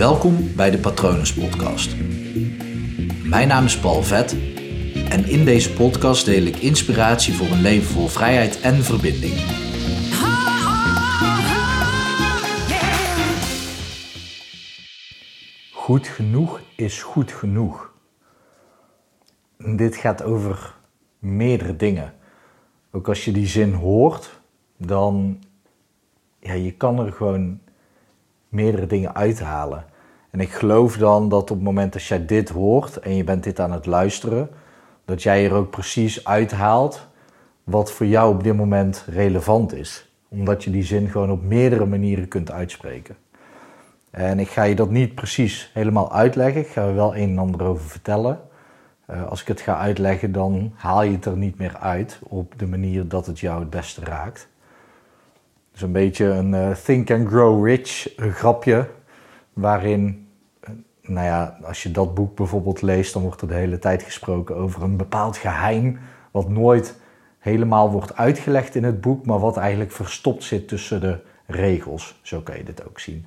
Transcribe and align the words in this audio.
Welkom 0.00 0.54
bij 0.56 0.70
de 0.70 0.78
Patronus 0.78 1.34
Podcast. 1.34 1.96
Mijn 3.24 3.48
naam 3.48 3.64
is 3.64 3.80
Paul 3.80 4.02
Vet 4.02 4.32
en 5.08 5.24
in 5.24 5.44
deze 5.44 5.72
podcast 5.72 6.24
deel 6.24 6.42
ik 6.42 6.56
inspiratie 6.56 7.34
voor 7.34 7.46
een 7.46 7.60
leven 7.60 7.92
vol 7.92 8.06
vrijheid 8.06 8.60
en 8.60 8.74
verbinding. 8.74 9.34
Goed 15.72 16.06
genoeg 16.06 16.60
is 16.76 17.02
goed 17.02 17.32
genoeg. 17.32 17.92
Dit 19.58 19.96
gaat 19.96 20.22
over 20.22 20.76
meerdere 21.18 21.76
dingen. 21.76 22.14
Ook 22.92 23.08
als 23.08 23.24
je 23.24 23.32
die 23.32 23.46
zin 23.46 23.72
hoort, 23.72 24.40
dan 24.76 25.42
ja, 26.38 26.52
je 26.52 26.72
kan 26.72 26.98
er 26.98 27.12
gewoon 27.12 27.60
meerdere 28.50 28.86
dingen 28.86 29.14
uithalen. 29.14 29.84
En 30.30 30.40
ik 30.40 30.50
geloof 30.50 30.96
dan 30.96 31.28
dat 31.28 31.42
op 31.42 31.56
het 31.56 31.64
moment 31.64 31.92
dat 31.92 32.04
jij 32.04 32.26
dit 32.26 32.48
hoort 32.48 32.96
en 32.96 33.16
je 33.16 33.24
bent 33.24 33.44
dit 33.44 33.60
aan 33.60 33.72
het 33.72 33.86
luisteren, 33.86 34.50
dat 35.04 35.22
jij 35.22 35.44
er 35.44 35.52
ook 35.52 35.70
precies 35.70 36.24
uithaalt 36.24 37.08
wat 37.64 37.92
voor 37.92 38.06
jou 38.06 38.34
op 38.34 38.42
dit 38.42 38.56
moment 38.56 39.04
relevant 39.06 39.74
is. 39.74 40.12
Omdat 40.28 40.64
je 40.64 40.70
die 40.70 40.82
zin 40.82 41.08
gewoon 41.08 41.30
op 41.30 41.42
meerdere 41.42 41.86
manieren 41.86 42.28
kunt 42.28 42.50
uitspreken. 42.50 43.16
En 44.10 44.38
ik 44.38 44.48
ga 44.48 44.62
je 44.62 44.74
dat 44.74 44.90
niet 44.90 45.14
precies 45.14 45.70
helemaal 45.74 46.12
uitleggen. 46.12 46.60
Ik 46.60 46.68
ga 46.68 46.86
er 46.86 46.94
wel 46.94 47.16
een 47.16 47.30
en 47.30 47.38
ander 47.38 47.62
over 47.62 47.88
vertellen. 47.88 48.40
Uh, 49.10 49.28
als 49.28 49.40
ik 49.40 49.48
het 49.48 49.60
ga 49.60 49.76
uitleggen, 49.76 50.32
dan 50.32 50.72
haal 50.74 51.02
je 51.02 51.12
het 51.12 51.24
er 51.24 51.36
niet 51.36 51.58
meer 51.58 51.76
uit 51.76 52.18
op 52.22 52.58
de 52.58 52.66
manier 52.66 53.08
dat 53.08 53.26
het 53.26 53.38
jou 53.38 53.60
het 53.60 53.70
beste 53.70 54.04
raakt. 54.04 54.48
Dus 55.80 55.88
een 55.88 55.94
beetje 55.94 56.24
een 56.24 56.52
uh, 56.52 56.70
Think 56.70 57.10
and 57.10 57.28
Grow 57.28 57.66
Rich 57.66 58.08
grapje, 58.16 58.88
waarin, 59.52 60.28
uh, 60.64 60.70
nou 61.02 61.26
ja, 61.26 61.58
als 61.62 61.82
je 61.82 61.90
dat 61.90 62.14
boek 62.14 62.36
bijvoorbeeld 62.36 62.82
leest, 62.82 63.12
dan 63.12 63.22
wordt 63.22 63.40
er 63.40 63.48
de 63.48 63.54
hele 63.54 63.78
tijd 63.78 64.02
gesproken 64.02 64.56
over 64.56 64.82
een 64.82 64.96
bepaald 64.96 65.36
geheim, 65.36 65.98
wat 66.30 66.48
nooit 66.48 67.00
helemaal 67.38 67.90
wordt 67.90 68.16
uitgelegd 68.16 68.74
in 68.74 68.84
het 68.84 69.00
boek, 69.00 69.26
maar 69.26 69.38
wat 69.38 69.56
eigenlijk 69.56 69.92
verstopt 69.92 70.44
zit 70.44 70.68
tussen 70.68 71.00
de 71.00 71.20
regels. 71.46 72.20
Zo 72.22 72.40
kan 72.40 72.56
je 72.56 72.64
dit 72.64 72.88
ook 72.88 72.98
zien. 72.98 73.26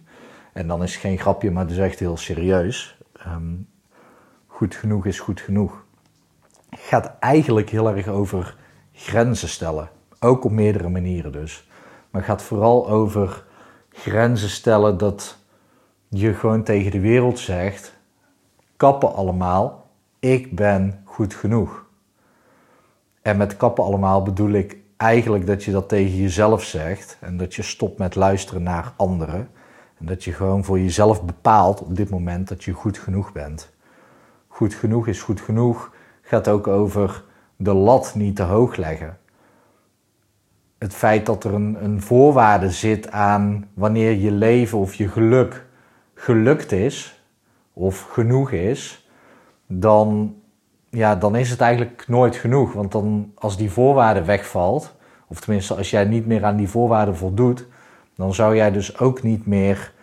En 0.52 0.67
dan 0.67 0.84
is 0.84 0.92
het 0.92 1.02
geen 1.02 1.20
grapje, 1.20 1.52
maar 1.52 1.64
het 1.64 1.72
is 1.72 1.78
echt 1.78 2.00
heel 2.00 2.17
serieus. 2.17 2.98
Um, 3.28 3.67
goed 4.48 4.76
genoeg 4.76 5.06
is 5.06 5.20
goed 5.20 5.42
genoeg. 5.42 5.86
Het 6.70 6.80
gaat 6.80 7.14
eigenlijk 7.20 7.70
heel 7.70 7.95
erg 7.95 8.08
over 8.08 8.56
grenzen 8.94 9.50
stellen. 9.50 9.90
Ook 10.20 10.44
op 10.45 10.52
meerdere 10.52 10.90
manieren 10.90 11.32
dus. 11.32 11.67
Maar 12.14 12.23
gaat 12.23 12.42
vooral 12.42 12.89
over 12.89 13.44
grenzen 13.89 14.50
stellen 14.50 14.97
dat 14.97 15.38
je 16.08 16.33
gewoon 16.33 16.64
tegen 16.64 16.92
de 16.92 17.00
wereld 17.00 17.39
zegt: 17.39 17.94
kappen 18.78 19.14
allemaal, 19.14 19.89
ik 20.20 20.55
ben 20.55 21.02
goed 21.03 21.33
genoeg. 21.33 21.86
En 23.22 23.38
met 23.38 23.58
kappen 23.58 23.83
allemaal 23.83 24.23
bedoel 24.23 24.52
ik 24.52 24.78
eigenlijk 24.97 25.45
dat 25.47 25.64
je 25.64 25.72
dat 25.72 25.89
tegen 25.89 26.16
jezelf 26.16 26.64
zegt 26.64 27.17
en 27.20 27.38
dat 27.38 27.55
je 27.55 27.61
stopt 27.61 27.97
met 27.97 28.16
luisteren 28.16 28.64
naar 28.64 28.94
anderen. 28.95 29.50
En 30.00 30.05
dat 30.05 30.23
je 30.23 30.33
gewoon 30.33 30.64
voor 30.64 30.80
jezelf 30.80 31.23
bepaalt 31.23 31.81
op 31.81 31.95
dit 31.95 32.09
moment 32.09 32.48
dat 32.48 32.64
je 32.64 32.72
goed 32.72 32.98
genoeg 32.98 33.31
bent. 33.31 33.72
Goed 34.48 34.73
genoeg 34.73 35.08
is 35.08 35.22
goed 35.22 35.42
genoeg 35.42 35.92
gaat 36.22 36.48
ook 36.48 36.67
over 36.67 37.23
de 37.55 37.73
lat 37.73 38.16
niet 38.16 38.36
te 38.36 38.44
hoog 38.44 38.75
leggen 38.75 39.17
het 40.84 40.94
feit 40.94 41.26
dat 41.26 41.44
er 41.44 41.53
een, 41.53 41.78
een 41.84 42.02
voorwaarde 42.02 42.70
zit 42.70 43.12
aan 43.12 43.67
wanneer 43.73 44.12
je 44.12 44.31
leven 44.31 44.78
of 44.78 44.94
je 44.94 45.08
geluk 45.08 45.66
gelukt 46.14 46.72
is 46.72 47.23
of 47.73 48.02
genoeg 48.02 48.52
is, 48.52 49.09
dan, 49.67 50.36
ja, 50.89 51.16
dan 51.16 51.36
is 51.36 51.50
het 51.50 51.61
eigenlijk 51.61 52.04
nooit 52.08 52.36
genoeg. 52.36 52.73
Want 52.73 52.92
dan, 52.92 53.31
als 53.36 53.58
die 53.58 53.71
voorwaarde 53.71 54.23
wegvalt, 54.23 54.95
of 55.27 55.39
tenminste 55.39 55.76
als 55.76 55.89
jij 55.89 56.05
niet 56.05 56.26
meer 56.26 56.45
aan 56.45 56.55
die 56.55 56.70
voorwaarden 56.70 57.15
voldoet, 57.15 57.67
dan 58.15 58.33
zou 58.33 58.55
jij 58.55 58.71
dus 58.71 59.00
ook 59.00 59.23
niet 59.23 59.45
meer 59.45 59.94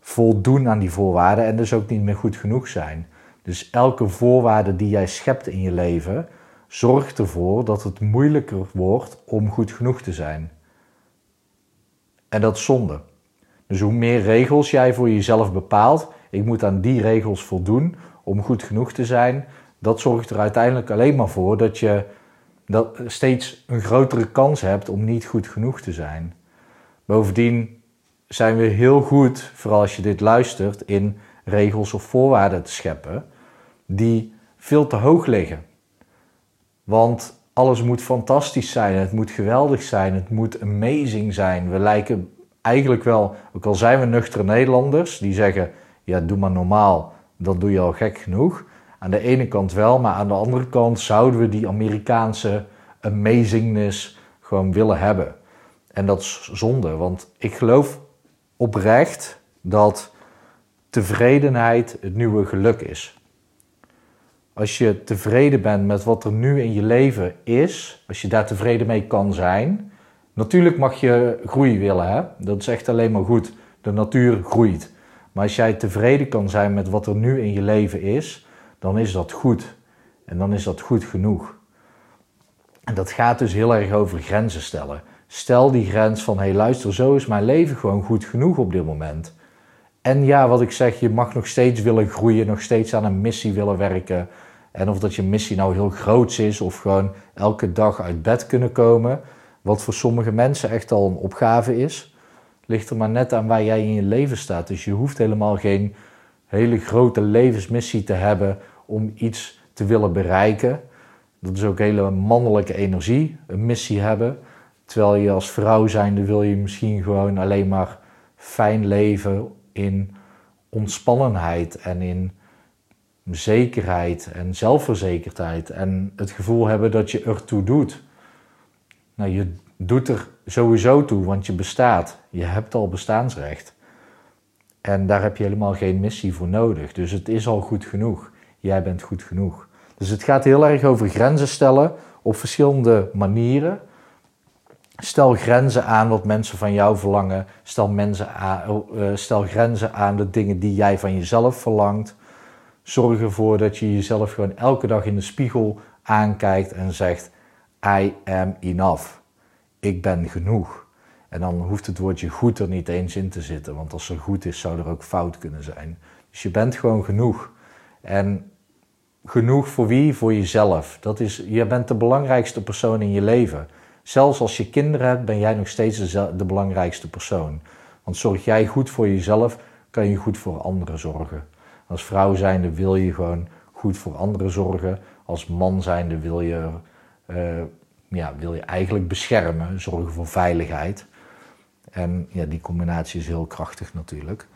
voldoen 0.00 0.68
aan 0.68 0.78
die 0.78 0.90
voorwaarden 0.90 1.44
en 1.44 1.56
dus 1.56 1.72
ook 1.72 1.88
niet 1.88 2.02
meer 2.02 2.16
goed 2.16 2.36
genoeg 2.36 2.68
zijn. 2.68 3.08
Dus 3.42 3.70
elke 3.70 4.08
voorwaarde 4.08 4.76
die 4.76 4.88
jij 4.88 5.06
schept 5.06 5.46
in 5.48 5.60
je 5.60 5.72
leven, 5.72 6.28
zorgt 6.70 7.18
ervoor 7.18 7.64
dat 7.64 7.82
het 7.82 8.00
moeilijker 8.00 8.66
wordt 8.72 9.22
om 9.26 9.50
goed 9.50 9.72
genoeg 9.72 10.02
te 10.02 10.12
zijn. 10.12 10.50
En 12.28 12.40
dat 12.40 12.56
is 12.56 12.64
zonde. 12.64 13.00
Dus 13.66 13.80
hoe 13.80 13.92
meer 13.92 14.22
regels 14.22 14.70
jij 14.70 14.94
voor 14.94 15.10
jezelf 15.10 15.52
bepaalt, 15.52 16.12
ik 16.30 16.44
moet 16.44 16.64
aan 16.64 16.80
die 16.80 17.00
regels 17.00 17.44
voldoen 17.44 17.96
om 18.24 18.42
goed 18.42 18.62
genoeg 18.62 18.92
te 18.92 19.04
zijn, 19.04 19.44
dat 19.78 20.00
zorgt 20.00 20.30
er 20.30 20.38
uiteindelijk 20.38 20.90
alleen 20.90 21.16
maar 21.16 21.28
voor 21.28 21.56
dat 21.56 21.78
je 21.78 22.04
dat 22.66 23.00
steeds 23.06 23.64
een 23.66 23.80
grotere 23.80 24.30
kans 24.30 24.60
hebt 24.60 24.88
om 24.88 25.04
niet 25.04 25.24
goed 25.24 25.48
genoeg 25.48 25.80
te 25.80 25.92
zijn. 25.92 26.34
Bovendien 27.04 27.82
zijn 28.26 28.56
we 28.56 28.64
heel 28.64 29.00
goed, 29.00 29.50
vooral 29.54 29.80
als 29.80 29.96
je 29.96 30.02
dit 30.02 30.20
luistert, 30.20 30.82
in 30.82 31.18
regels 31.44 31.92
of 31.92 32.02
voorwaarden 32.02 32.62
te 32.62 32.72
scheppen 32.72 33.26
die 33.86 34.34
veel 34.56 34.86
te 34.86 34.96
hoog 34.96 35.26
liggen. 35.26 35.68
Want 36.90 37.40
alles 37.52 37.82
moet 37.82 38.02
fantastisch 38.02 38.70
zijn, 38.70 38.94
het 38.94 39.12
moet 39.12 39.30
geweldig 39.30 39.82
zijn, 39.82 40.14
het 40.14 40.30
moet 40.30 40.60
amazing 40.60 41.34
zijn. 41.34 41.70
We 41.70 41.78
lijken 41.78 42.32
eigenlijk 42.60 43.04
wel, 43.04 43.34
ook 43.52 43.66
al 43.66 43.74
zijn 43.74 44.00
we 44.00 44.06
nuchtere 44.06 44.44
Nederlanders, 44.44 45.18
die 45.18 45.32
zeggen: 45.32 45.70
ja, 46.04 46.20
doe 46.20 46.38
maar 46.38 46.50
normaal, 46.50 47.12
dan 47.36 47.58
doe 47.58 47.70
je 47.70 47.78
al 47.78 47.92
gek 47.92 48.18
genoeg. 48.18 48.64
Aan 48.98 49.10
de 49.10 49.18
ene 49.18 49.48
kant 49.48 49.72
wel, 49.72 49.98
maar 49.98 50.14
aan 50.14 50.28
de 50.28 50.34
andere 50.34 50.66
kant 50.66 51.00
zouden 51.00 51.40
we 51.40 51.48
die 51.48 51.68
Amerikaanse 51.68 52.64
amazingness 53.00 54.18
gewoon 54.40 54.72
willen 54.72 54.98
hebben. 54.98 55.34
En 55.92 56.06
dat 56.06 56.20
is 56.20 56.50
zonde, 56.52 56.96
want 56.96 57.30
ik 57.38 57.54
geloof 57.54 58.00
oprecht 58.56 59.40
dat 59.60 60.12
tevredenheid 60.88 61.98
het 62.00 62.14
nieuwe 62.14 62.46
geluk 62.46 62.80
is. 62.80 63.19
Als 64.60 64.78
je 64.78 65.04
tevreden 65.04 65.62
bent 65.62 65.86
met 65.86 66.04
wat 66.04 66.24
er 66.24 66.32
nu 66.32 66.62
in 66.62 66.72
je 66.72 66.82
leven 66.82 67.34
is, 67.44 68.04
als 68.08 68.22
je 68.22 68.28
daar 68.28 68.46
tevreden 68.46 68.86
mee 68.86 69.06
kan 69.06 69.32
zijn. 69.32 69.92
Natuurlijk 70.32 70.78
mag 70.78 70.94
je 70.94 71.40
groei 71.44 71.78
willen, 71.78 72.08
hè? 72.12 72.22
dat 72.38 72.60
is 72.60 72.68
echt 72.68 72.88
alleen 72.88 73.12
maar 73.12 73.24
goed. 73.24 73.52
De 73.80 73.92
natuur 73.92 74.42
groeit. 74.42 74.92
Maar 75.32 75.42
als 75.42 75.56
jij 75.56 75.72
tevreden 75.72 76.28
kan 76.28 76.48
zijn 76.48 76.74
met 76.74 76.88
wat 76.88 77.06
er 77.06 77.14
nu 77.14 77.40
in 77.40 77.52
je 77.52 77.62
leven 77.62 78.00
is, 78.00 78.46
dan 78.78 78.98
is 78.98 79.12
dat 79.12 79.32
goed. 79.32 79.76
En 80.24 80.38
dan 80.38 80.52
is 80.52 80.64
dat 80.64 80.80
goed 80.80 81.04
genoeg. 81.04 81.56
En 82.84 82.94
dat 82.94 83.10
gaat 83.10 83.38
dus 83.38 83.52
heel 83.52 83.74
erg 83.74 83.92
over 83.92 84.18
grenzen 84.18 84.62
stellen. 84.62 85.02
Stel 85.26 85.70
die 85.70 85.90
grens 85.90 86.22
van, 86.22 86.38
hé 86.38 86.44
hey, 86.44 86.54
luister, 86.54 86.94
zo 86.94 87.14
is 87.14 87.26
mijn 87.26 87.44
leven 87.44 87.76
gewoon 87.76 88.02
goed 88.02 88.24
genoeg 88.24 88.58
op 88.58 88.72
dit 88.72 88.84
moment. 88.84 89.34
En 90.02 90.24
ja, 90.24 90.48
wat 90.48 90.60
ik 90.60 90.70
zeg, 90.70 91.00
je 91.00 91.10
mag 91.10 91.34
nog 91.34 91.46
steeds 91.46 91.82
willen 91.82 92.08
groeien, 92.08 92.46
nog 92.46 92.60
steeds 92.60 92.94
aan 92.94 93.04
een 93.04 93.20
missie 93.20 93.52
willen 93.52 93.76
werken. 93.76 94.28
En 94.70 94.88
of 94.88 94.98
dat 94.98 95.14
je 95.14 95.22
missie 95.22 95.56
nou 95.56 95.74
heel 95.74 95.90
groot 95.90 96.38
is 96.38 96.60
of 96.60 96.78
gewoon 96.78 97.10
elke 97.34 97.72
dag 97.72 98.00
uit 98.00 98.22
bed 98.22 98.46
kunnen 98.46 98.72
komen. 98.72 99.20
Wat 99.62 99.82
voor 99.82 99.94
sommige 99.94 100.32
mensen 100.32 100.70
echt 100.70 100.92
al 100.92 101.08
een 101.08 101.16
opgave 101.16 101.76
is. 101.76 102.16
Ligt 102.66 102.90
er 102.90 102.96
maar 102.96 103.10
net 103.10 103.32
aan 103.32 103.46
waar 103.46 103.62
jij 103.62 103.82
in 103.82 103.94
je 103.94 104.02
leven 104.02 104.36
staat. 104.36 104.66
Dus 104.66 104.84
je 104.84 104.92
hoeft 104.92 105.18
helemaal 105.18 105.56
geen 105.56 105.94
hele 106.46 106.78
grote 106.78 107.20
levensmissie 107.20 108.04
te 108.04 108.12
hebben 108.12 108.58
om 108.86 109.12
iets 109.14 109.60
te 109.72 109.84
willen 109.84 110.12
bereiken. 110.12 110.80
Dat 111.38 111.56
is 111.56 111.64
ook 111.64 111.78
hele 111.78 112.10
mannelijke 112.10 112.74
energie, 112.74 113.36
een 113.46 113.66
missie 113.66 114.00
hebben. 114.00 114.38
Terwijl 114.84 115.14
je 115.14 115.30
als 115.30 115.50
vrouw 115.50 115.86
zijnde 115.86 116.24
wil 116.24 116.42
je 116.42 116.56
misschien 116.56 117.02
gewoon 117.02 117.38
alleen 117.38 117.68
maar 117.68 117.98
fijn 118.36 118.86
leven 118.86 119.52
in 119.72 120.14
ontspannenheid 120.68 121.76
en 121.76 122.02
in 122.02 122.32
zekerheid 123.30 124.30
en 124.32 124.54
zelfverzekerdheid 124.54 125.70
en 125.70 126.12
het 126.16 126.30
gevoel 126.30 126.66
hebben 126.66 126.90
dat 126.90 127.10
je 127.10 127.22
ertoe 127.22 127.62
doet. 127.62 128.02
Nou, 129.14 129.30
je 129.30 129.54
doet 129.76 130.08
er 130.08 130.28
sowieso 130.46 131.04
toe, 131.04 131.24
want 131.24 131.46
je 131.46 131.52
bestaat. 131.52 132.18
Je 132.30 132.44
hebt 132.44 132.74
al 132.74 132.88
bestaansrecht. 132.88 133.74
En 134.80 135.06
daar 135.06 135.22
heb 135.22 135.36
je 135.36 135.42
helemaal 135.42 135.74
geen 135.74 136.00
missie 136.00 136.34
voor 136.34 136.48
nodig. 136.48 136.92
Dus 136.92 137.10
het 137.10 137.28
is 137.28 137.46
al 137.46 137.60
goed 137.60 137.84
genoeg. 137.84 138.30
Jij 138.58 138.82
bent 138.82 139.02
goed 139.02 139.22
genoeg. 139.22 139.68
Dus 139.96 140.08
het 140.08 140.22
gaat 140.22 140.44
heel 140.44 140.66
erg 140.66 140.84
over 140.84 141.08
grenzen 141.08 141.48
stellen 141.48 141.92
op 142.22 142.36
verschillende 142.36 143.10
manieren. 143.12 143.80
Stel 144.96 145.34
grenzen 145.34 145.84
aan 145.84 146.08
wat 146.08 146.24
mensen 146.24 146.58
van 146.58 146.72
jou 146.72 146.96
verlangen. 146.96 147.46
Stel, 147.62 147.88
mensen 147.88 148.34
aan, 148.34 148.84
uh, 148.94 149.10
stel 149.14 149.42
grenzen 149.42 149.92
aan 149.92 150.16
de 150.16 150.30
dingen 150.30 150.58
die 150.58 150.74
jij 150.74 150.98
van 150.98 151.14
jezelf 151.14 151.56
verlangt. 151.56 152.16
Zorg 152.82 153.20
ervoor 153.20 153.58
dat 153.58 153.78
je 153.78 153.94
jezelf 153.94 154.32
gewoon 154.32 154.56
elke 154.56 154.86
dag 154.86 155.04
in 155.04 155.14
de 155.14 155.20
spiegel 155.20 155.80
aankijkt 156.02 156.72
en 156.72 156.92
zegt: 156.92 157.30
I 157.86 158.14
am 158.24 158.56
enough. 158.60 159.18
Ik 159.80 160.02
ben 160.02 160.28
genoeg. 160.28 160.88
En 161.28 161.40
dan 161.40 161.60
hoeft 161.60 161.86
het 161.86 161.98
woordje 161.98 162.28
goed 162.28 162.58
er 162.58 162.68
niet 162.68 162.88
eens 162.88 163.16
in 163.16 163.28
te 163.28 163.42
zitten, 163.42 163.74
want 163.74 163.92
als 163.92 164.08
er 164.08 164.18
goed 164.18 164.44
is, 164.44 164.60
zou 164.60 164.78
er 164.78 164.88
ook 164.88 165.02
fout 165.02 165.38
kunnen 165.38 165.64
zijn. 165.64 165.98
Dus 166.30 166.42
je 166.42 166.50
bent 166.50 166.76
gewoon 166.76 167.04
genoeg. 167.04 167.52
En 168.00 168.50
genoeg 169.24 169.68
voor 169.68 169.86
wie? 169.86 170.14
Voor 170.14 170.34
jezelf. 170.34 170.98
Dat 171.00 171.20
is, 171.20 171.44
je 171.46 171.66
bent 171.66 171.88
de 171.88 171.94
belangrijkste 171.94 172.62
persoon 172.62 173.02
in 173.02 173.10
je 173.10 173.22
leven. 173.22 173.68
Zelfs 174.02 174.40
als 174.40 174.56
je 174.56 174.70
kinderen 174.70 175.06
hebt, 175.06 175.24
ben 175.24 175.38
jij 175.38 175.54
nog 175.54 175.68
steeds 175.68 176.12
de, 176.12 176.36
de 176.36 176.44
belangrijkste 176.44 177.10
persoon. 177.10 177.60
Want 178.04 178.16
zorg 178.16 178.44
jij 178.44 178.66
goed 178.66 178.90
voor 178.90 179.08
jezelf, 179.08 179.58
kan 179.90 180.06
je 180.06 180.16
goed 180.16 180.38
voor 180.38 180.60
anderen 180.60 180.98
zorgen. 180.98 181.46
Als 181.90 182.04
vrouw 182.04 182.34
zijnde 182.34 182.74
wil 182.74 182.96
je 182.96 183.14
gewoon 183.14 183.48
goed 183.72 183.98
voor 183.98 184.16
anderen 184.16 184.50
zorgen. 184.50 184.98
Als 185.24 185.46
man 185.46 185.82
zijnde 185.82 186.18
wil 186.18 186.40
je, 186.40 186.68
uh, 187.26 187.62
ja, 188.08 188.34
wil 188.38 188.54
je 188.54 188.60
eigenlijk 188.60 189.08
beschermen, 189.08 189.80
zorgen 189.80 190.12
voor 190.12 190.26
veiligheid. 190.26 191.06
En 191.90 192.26
ja, 192.28 192.44
die 192.44 192.60
combinatie 192.60 193.20
is 193.20 193.26
heel 193.26 193.46
krachtig 193.46 193.94
natuurlijk. 193.94 194.46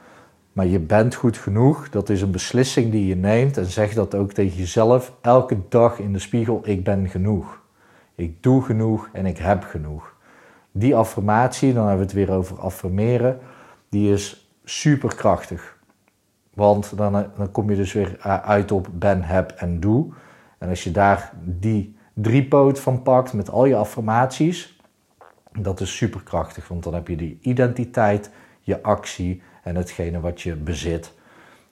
Maar 0.52 0.66
je 0.66 0.78
bent 0.78 1.14
goed 1.14 1.36
genoeg, 1.36 1.88
dat 1.88 2.08
is 2.08 2.22
een 2.22 2.30
beslissing 2.30 2.90
die 2.90 3.06
je 3.06 3.16
neemt 3.16 3.56
en 3.56 3.66
zeg 3.66 3.94
dat 3.94 4.14
ook 4.14 4.32
tegen 4.32 4.58
jezelf 4.58 5.12
elke 5.20 5.58
dag 5.68 5.98
in 5.98 6.12
de 6.12 6.18
spiegel, 6.18 6.60
ik 6.64 6.84
ben 6.84 7.08
genoeg. 7.08 7.60
Ik 8.14 8.42
doe 8.42 8.62
genoeg 8.62 9.08
en 9.12 9.26
ik 9.26 9.38
heb 9.38 9.62
genoeg. 9.62 10.14
Die 10.72 10.96
affirmatie, 10.96 11.72
dan 11.72 11.86
hebben 11.88 12.06
we 12.06 12.12
het 12.12 12.26
weer 12.26 12.36
over 12.36 12.58
affirmeren, 12.58 13.38
die 13.88 14.12
is 14.12 14.50
superkrachtig. 14.64 15.73
Want 16.54 16.96
dan, 16.96 17.12
dan 17.12 17.50
kom 17.52 17.70
je 17.70 17.76
dus 17.76 17.92
weer 17.92 18.20
uit 18.44 18.72
op 18.72 18.88
ben, 18.92 19.22
heb 19.22 19.50
en 19.50 19.80
doe. 19.80 20.12
En 20.58 20.68
als 20.68 20.84
je 20.84 20.90
daar 20.90 21.32
die 21.42 21.96
driepoot 22.12 22.80
van 22.80 23.02
pakt 23.02 23.32
met 23.32 23.50
al 23.50 23.64
je 23.64 23.76
affirmaties, 23.76 24.78
dat 25.52 25.80
is 25.80 25.96
superkrachtig. 25.96 26.68
Want 26.68 26.82
dan 26.82 26.94
heb 26.94 27.08
je 27.08 27.16
die 27.16 27.38
identiteit, 27.40 28.30
je 28.60 28.82
actie 28.82 29.42
en 29.62 29.76
hetgene 29.76 30.20
wat 30.20 30.40
je 30.40 30.56
bezit. 30.56 31.12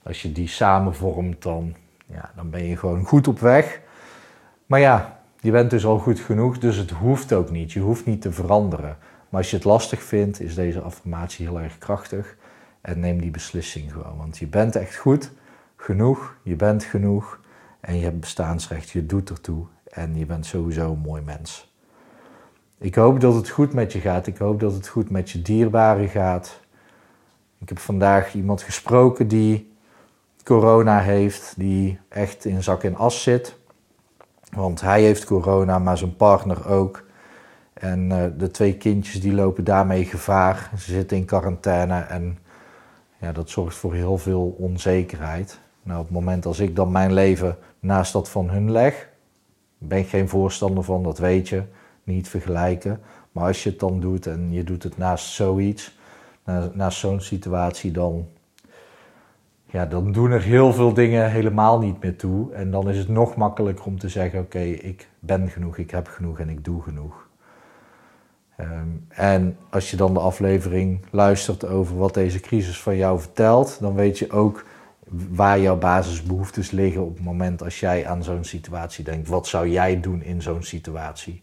Als 0.03 0.23
je 0.23 0.33
die 0.33 0.49
samen 0.49 0.95
vormt, 0.95 1.43
dan, 1.43 1.75
ja, 2.07 2.31
dan 2.37 2.51
ben 2.51 2.65
je 2.65 2.77
gewoon 2.77 3.05
goed 3.05 3.29
op 3.29 3.39
weg. 3.39 3.81
Maar 4.67 4.81
ja, 4.81 5.21
je 5.41 5.51
bent 5.51 5.71
dus 5.71 5.85
al 5.85 5.99
goed 5.99 6.21
genoeg, 6.21 6.59
dus 6.59 6.77
het 6.77 6.91
hoeft 6.91 7.33
ook 7.33 7.51
niet. 7.51 7.73
Je 7.73 7.81
hoeft 7.81 8.07
niet 8.07 8.23
te 8.23 8.33
veranderen. 8.33 8.97
Maar 9.29 9.41
als 9.41 9.51
je 9.51 9.57
het 9.57 9.65
lastig 9.65 10.03
vindt, 10.03 10.41
is 10.41 10.55
deze 10.55 10.81
affirmatie 10.81 11.47
heel 11.47 11.61
erg 11.61 11.79
krachtig. 11.79 12.37
En 12.83 13.01
neem 13.01 13.21
die 13.21 13.31
beslissing 13.31 13.93
gewoon. 13.93 14.17
Want 14.17 14.39
je 14.39 14.47
bent 14.47 14.77
echt 14.77 14.97
goed 14.97 15.33
genoeg, 15.77 16.37
je 16.43 16.57
bent 16.57 16.85
genoeg 16.85 17.41
en 17.81 17.97
je 17.97 18.03
hebt 18.03 18.21
bestaansrecht, 18.21 18.91
je 18.91 19.07
doet 19.07 19.31
ertoe 19.31 19.67
en 19.85 20.17
je 20.17 20.27
bent 20.27 20.47
sowieso 20.47 20.93
een 20.93 20.99
mooi 20.99 21.23
mens. 21.23 21.73
Ik 22.79 22.95
hoop 22.95 23.21
dat 23.21 23.35
het 23.35 23.49
goed 23.49 23.73
met 23.73 23.93
je 23.93 24.01
gaat. 24.01 24.27
Ik 24.27 24.37
hoop 24.37 24.61
dat 24.61 24.73
het 24.73 24.89
goed 24.89 25.11
met 25.11 25.31
je 25.31 25.43
dierbaren 25.43 26.09
gaat. 26.09 26.61
Ik 27.59 27.69
heb 27.69 27.79
vandaag 27.79 28.35
iemand 28.35 28.63
gesproken 28.63 29.29
die 29.29 29.73
corona 30.45 31.01
heeft, 31.01 31.55
die 31.57 31.99
echt 32.09 32.45
in 32.45 32.63
zak 32.63 32.83
en 32.83 32.97
as 32.97 33.23
zit. 33.23 33.57
Want 34.51 34.81
hij 34.81 35.03
heeft 35.03 35.25
corona, 35.25 35.79
maar 35.79 35.99
zijn 35.99 36.17
partner 36.17 36.69
ook. 36.69 37.05
En 37.73 38.11
uh, 38.11 38.25
de 38.39 38.51
twee 38.51 38.77
kindjes 38.77 39.21
die 39.21 39.33
lopen 39.33 39.65
daarmee 39.65 40.05
gevaar. 40.05 40.71
Ze 40.79 40.93
zitten 40.93 41.17
in 41.17 41.25
quarantaine 41.25 42.01
en 42.01 42.39
ja, 43.23 43.33
dat 43.33 43.51
zorgt 43.51 43.77
voor 43.77 43.95
heel 43.95 44.19
veel 44.19 44.55
onzekerheid. 44.59 45.61
Nou, 45.83 45.99
op 45.99 46.05
het 46.05 46.15
moment 46.15 46.47
als 46.47 46.61
ik 46.61 46.77
dan 46.77 46.93
mijn 46.93 47.13
leven 47.13 47.57
naast 47.81 48.13
dat 48.13 48.29
van 48.29 48.51
hun 48.51 48.71
leg, 48.71 49.09
ben 49.79 49.99
ik 49.99 50.09
geen 50.09 50.29
voorstander 50.29 50.85
van, 50.85 51.03
dat 51.03 51.19
weet 51.19 51.49
je, 51.49 51.63
niet 52.05 52.29
vergelijken. 52.29 53.01
Maar 53.33 53.47
als 53.47 53.63
je 53.63 53.71
het 53.71 53.81
dan 53.81 54.01
doet 54.01 54.27
en 54.27 54.53
je 54.53 54.65
doet 54.65 54.83
het 54.83 54.99
naast 54.99 55.27
zoiets, 55.27 55.99
naast 56.73 56.99
zo'n 56.99 57.21
situatie, 57.21 57.91
dan, 57.91 58.29
ja, 59.67 59.87
dan 59.87 60.13
doen 60.13 60.31
er 60.31 60.43
heel 60.43 60.73
veel 60.73 60.95
dingen 60.95 61.31
helemaal 61.31 61.79
niet 61.79 62.03
meer 62.03 62.17
toe. 62.17 62.53
En 62.53 62.71
dan 62.71 62.91
is 62.91 62.99
het 62.99 63.09
nog 63.09 63.37
makkelijker 63.37 63.85
om 63.85 63.99
te 63.99 64.09
zeggen: 64.09 64.41
Oké, 64.41 64.63
ik 64.63 65.09
ben 65.19 65.49
genoeg, 65.49 65.77
ik 65.77 65.91
heb 65.91 66.07
genoeg 66.07 66.39
en 66.39 66.49
ik 66.49 66.65
doe 66.65 66.83
genoeg. 66.83 67.31
Ehm, 68.63 68.89
en 69.09 69.57
als 69.71 69.91
je 69.91 69.97
dan 69.97 70.15
de 70.15 70.21
aflevering 70.21 71.05
luistert 71.11 71.67
over 71.67 71.97
wat 71.97 72.15
deze 72.15 72.41
crisis 72.41 72.81
van 72.81 72.97
jou 72.97 73.21
vertelt, 73.21 73.77
dan 73.81 73.95
weet 73.95 74.19
je 74.19 74.31
ook 74.31 74.65
waar 75.31 75.61
jouw 75.61 75.77
basisbehoeftes 75.77 76.71
liggen 76.71 77.05
op 77.05 77.15
het 77.15 77.25
moment 77.25 77.63
als 77.63 77.81
jij 77.81 78.07
aan 78.07 78.25
zo'n 78.25 78.45
situatie 78.45 79.05
denkt. 79.05 79.29
Wat 79.29 79.47
zou 79.47 79.69
jij 79.69 80.01
doen 80.01 80.23
in 80.23 80.43
zo'n 80.43 80.63
situatie? 80.63 81.43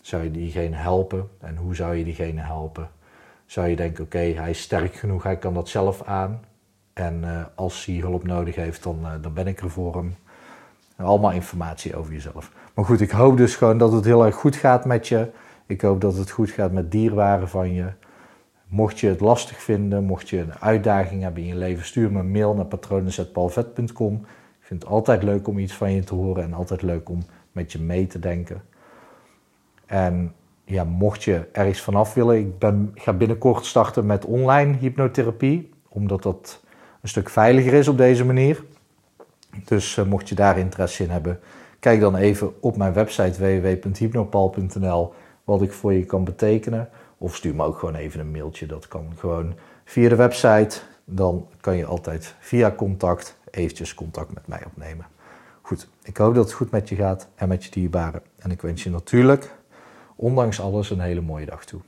Zou 0.00 0.22
je 0.22 0.30
diegene 0.30 0.76
helpen 0.76 1.28
en 1.40 1.56
hoe 1.56 1.74
zou 1.74 1.94
je 1.94 2.04
diegene 2.04 2.40
helpen? 2.40 2.88
Zou 3.46 3.68
je 3.68 3.76
denken, 3.76 4.04
oké, 4.04 4.18
hij 4.18 4.50
is 4.50 4.60
sterk 4.60 4.94
genoeg, 4.94 5.22
hij 5.22 5.36
kan 5.36 5.54
dat 5.54 5.68
zelf 5.68 6.02
aan. 6.02 6.40
En 6.92 7.20
uh, 7.24 7.42
als 7.54 7.84
hij 7.84 7.94
hulp 7.94 8.24
nodig 8.24 8.54
heeft, 8.54 8.82
dan, 8.82 8.98
uh, 9.02 9.10
dan 9.20 9.32
ben 9.32 9.46
ik 9.46 9.60
er 9.60 9.70
voor 9.70 9.94
hem. 9.94 10.16
allemaal 10.96 11.32
informatie 11.32 11.96
over 11.96 12.12
jezelf. 12.12 12.50
Maar 12.74 12.84
goed, 12.84 13.00
ik 13.00 13.10
hoop 13.10 13.36
dus 13.36 13.56
gewoon 13.56 13.78
dat 13.78 13.92
het 13.92 14.04
heel 14.04 14.24
erg 14.24 14.34
goed 14.34 14.56
gaat 14.56 14.84
met 14.84 15.08
je. 15.08 15.30
Ik 15.66 15.80
hoop 15.80 16.00
dat 16.00 16.16
het 16.16 16.30
goed 16.30 16.50
gaat 16.50 16.72
met 16.72 16.90
dierwaren 16.90 17.48
van 17.48 17.72
je. 17.72 17.86
Mocht 18.66 19.00
je 19.00 19.08
het 19.08 19.20
lastig 19.20 19.62
vinden, 19.62 20.04
mocht 20.04 20.28
je 20.28 20.38
een 20.38 20.58
uitdaging 20.60 21.22
hebben 21.22 21.42
in 21.42 21.48
je 21.48 21.54
leven, 21.54 21.84
stuur 21.84 22.12
me 22.12 22.18
een 22.18 22.30
mail 22.30 22.54
naar 22.54 22.64
patronen.palvet.com. 22.64 24.14
Ik 24.60 24.66
vind 24.66 24.82
het 24.82 24.90
altijd 24.90 25.22
leuk 25.22 25.48
om 25.48 25.58
iets 25.58 25.74
van 25.74 25.92
je 25.92 26.04
te 26.04 26.14
horen 26.14 26.42
en 26.42 26.52
altijd 26.52 26.82
leuk 26.82 27.08
om 27.08 27.22
met 27.52 27.72
je 27.72 27.78
mee 27.78 28.06
te 28.06 28.18
denken. 28.18 28.62
En 29.86 30.34
ja, 30.64 30.84
mocht 30.84 31.24
je 31.24 31.48
ergens 31.52 31.80
vanaf 31.80 32.14
willen, 32.14 32.38
ik 32.38 32.58
ben, 32.58 32.90
ga 32.94 33.12
binnenkort 33.12 33.64
starten 33.64 34.06
met 34.06 34.24
online 34.24 34.76
hypnotherapie, 34.76 35.70
omdat 35.88 36.22
dat 36.22 36.62
een 37.00 37.08
stuk 37.08 37.28
veiliger 37.28 37.72
is 37.72 37.88
op 37.88 37.96
deze 37.96 38.24
manier. 38.24 38.64
Dus 39.64 39.96
uh, 39.96 40.04
mocht 40.04 40.28
je 40.28 40.34
daar 40.34 40.58
interesse 40.58 41.02
in 41.02 41.10
hebben, 41.10 41.40
kijk 41.78 42.00
dan 42.00 42.16
even 42.16 42.62
op 42.62 42.76
mijn 42.76 42.92
website 42.92 43.60
www.hypnopal.nl 43.60 45.12
wat 45.44 45.62
ik 45.62 45.72
voor 45.72 45.92
je 45.92 46.04
kan 46.04 46.24
betekenen. 46.24 46.88
Of 47.18 47.36
stuur 47.36 47.54
me 47.54 47.64
ook 47.64 47.78
gewoon 47.78 47.94
even 47.94 48.20
een 48.20 48.30
mailtje. 48.30 48.66
Dat 48.66 48.88
kan 48.88 49.12
gewoon 49.16 49.54
via 49.84 50.08
de 50.08 50.16
website. 50.16 50.80
Dan 51.04 51.48
kan 51.60 51.76
je 51.76 51.84
altijd 51.84 52.34
via 52.38 52.72
contact 52.76 53.36
eventjes 53.50 53.94
contact 53.94 54.34
met 54.34 54.46
mij 54.46 54.62
opnemen. 54.66 55.06
Goed, 55.62 55.88
ik 56.02 56.16
hoop 56.16 56.34
dat 56.34 56.44
het 56.44 56.54
goed 56.54 56.70
met 56.70 56.88
je 56.88 56.94
gaat 56.94 57.28
en 57.34 57.48
met 57.48 57.64
je 57.64 57.70
dierbaren. 57.70 58.22
En 58.38 58.50
ik 58.50 58.62
wens 58.62 58.82
je 58.82 58.90
natuurlijk, 58.90 59.54
ondanks 60.16 60.60
alles, 60.60 60.90
een 60.90 61.00
hele 61.00 61.20
mooie 61.20 61.46
dag 61.46 61.64
toe. 61.64 61.80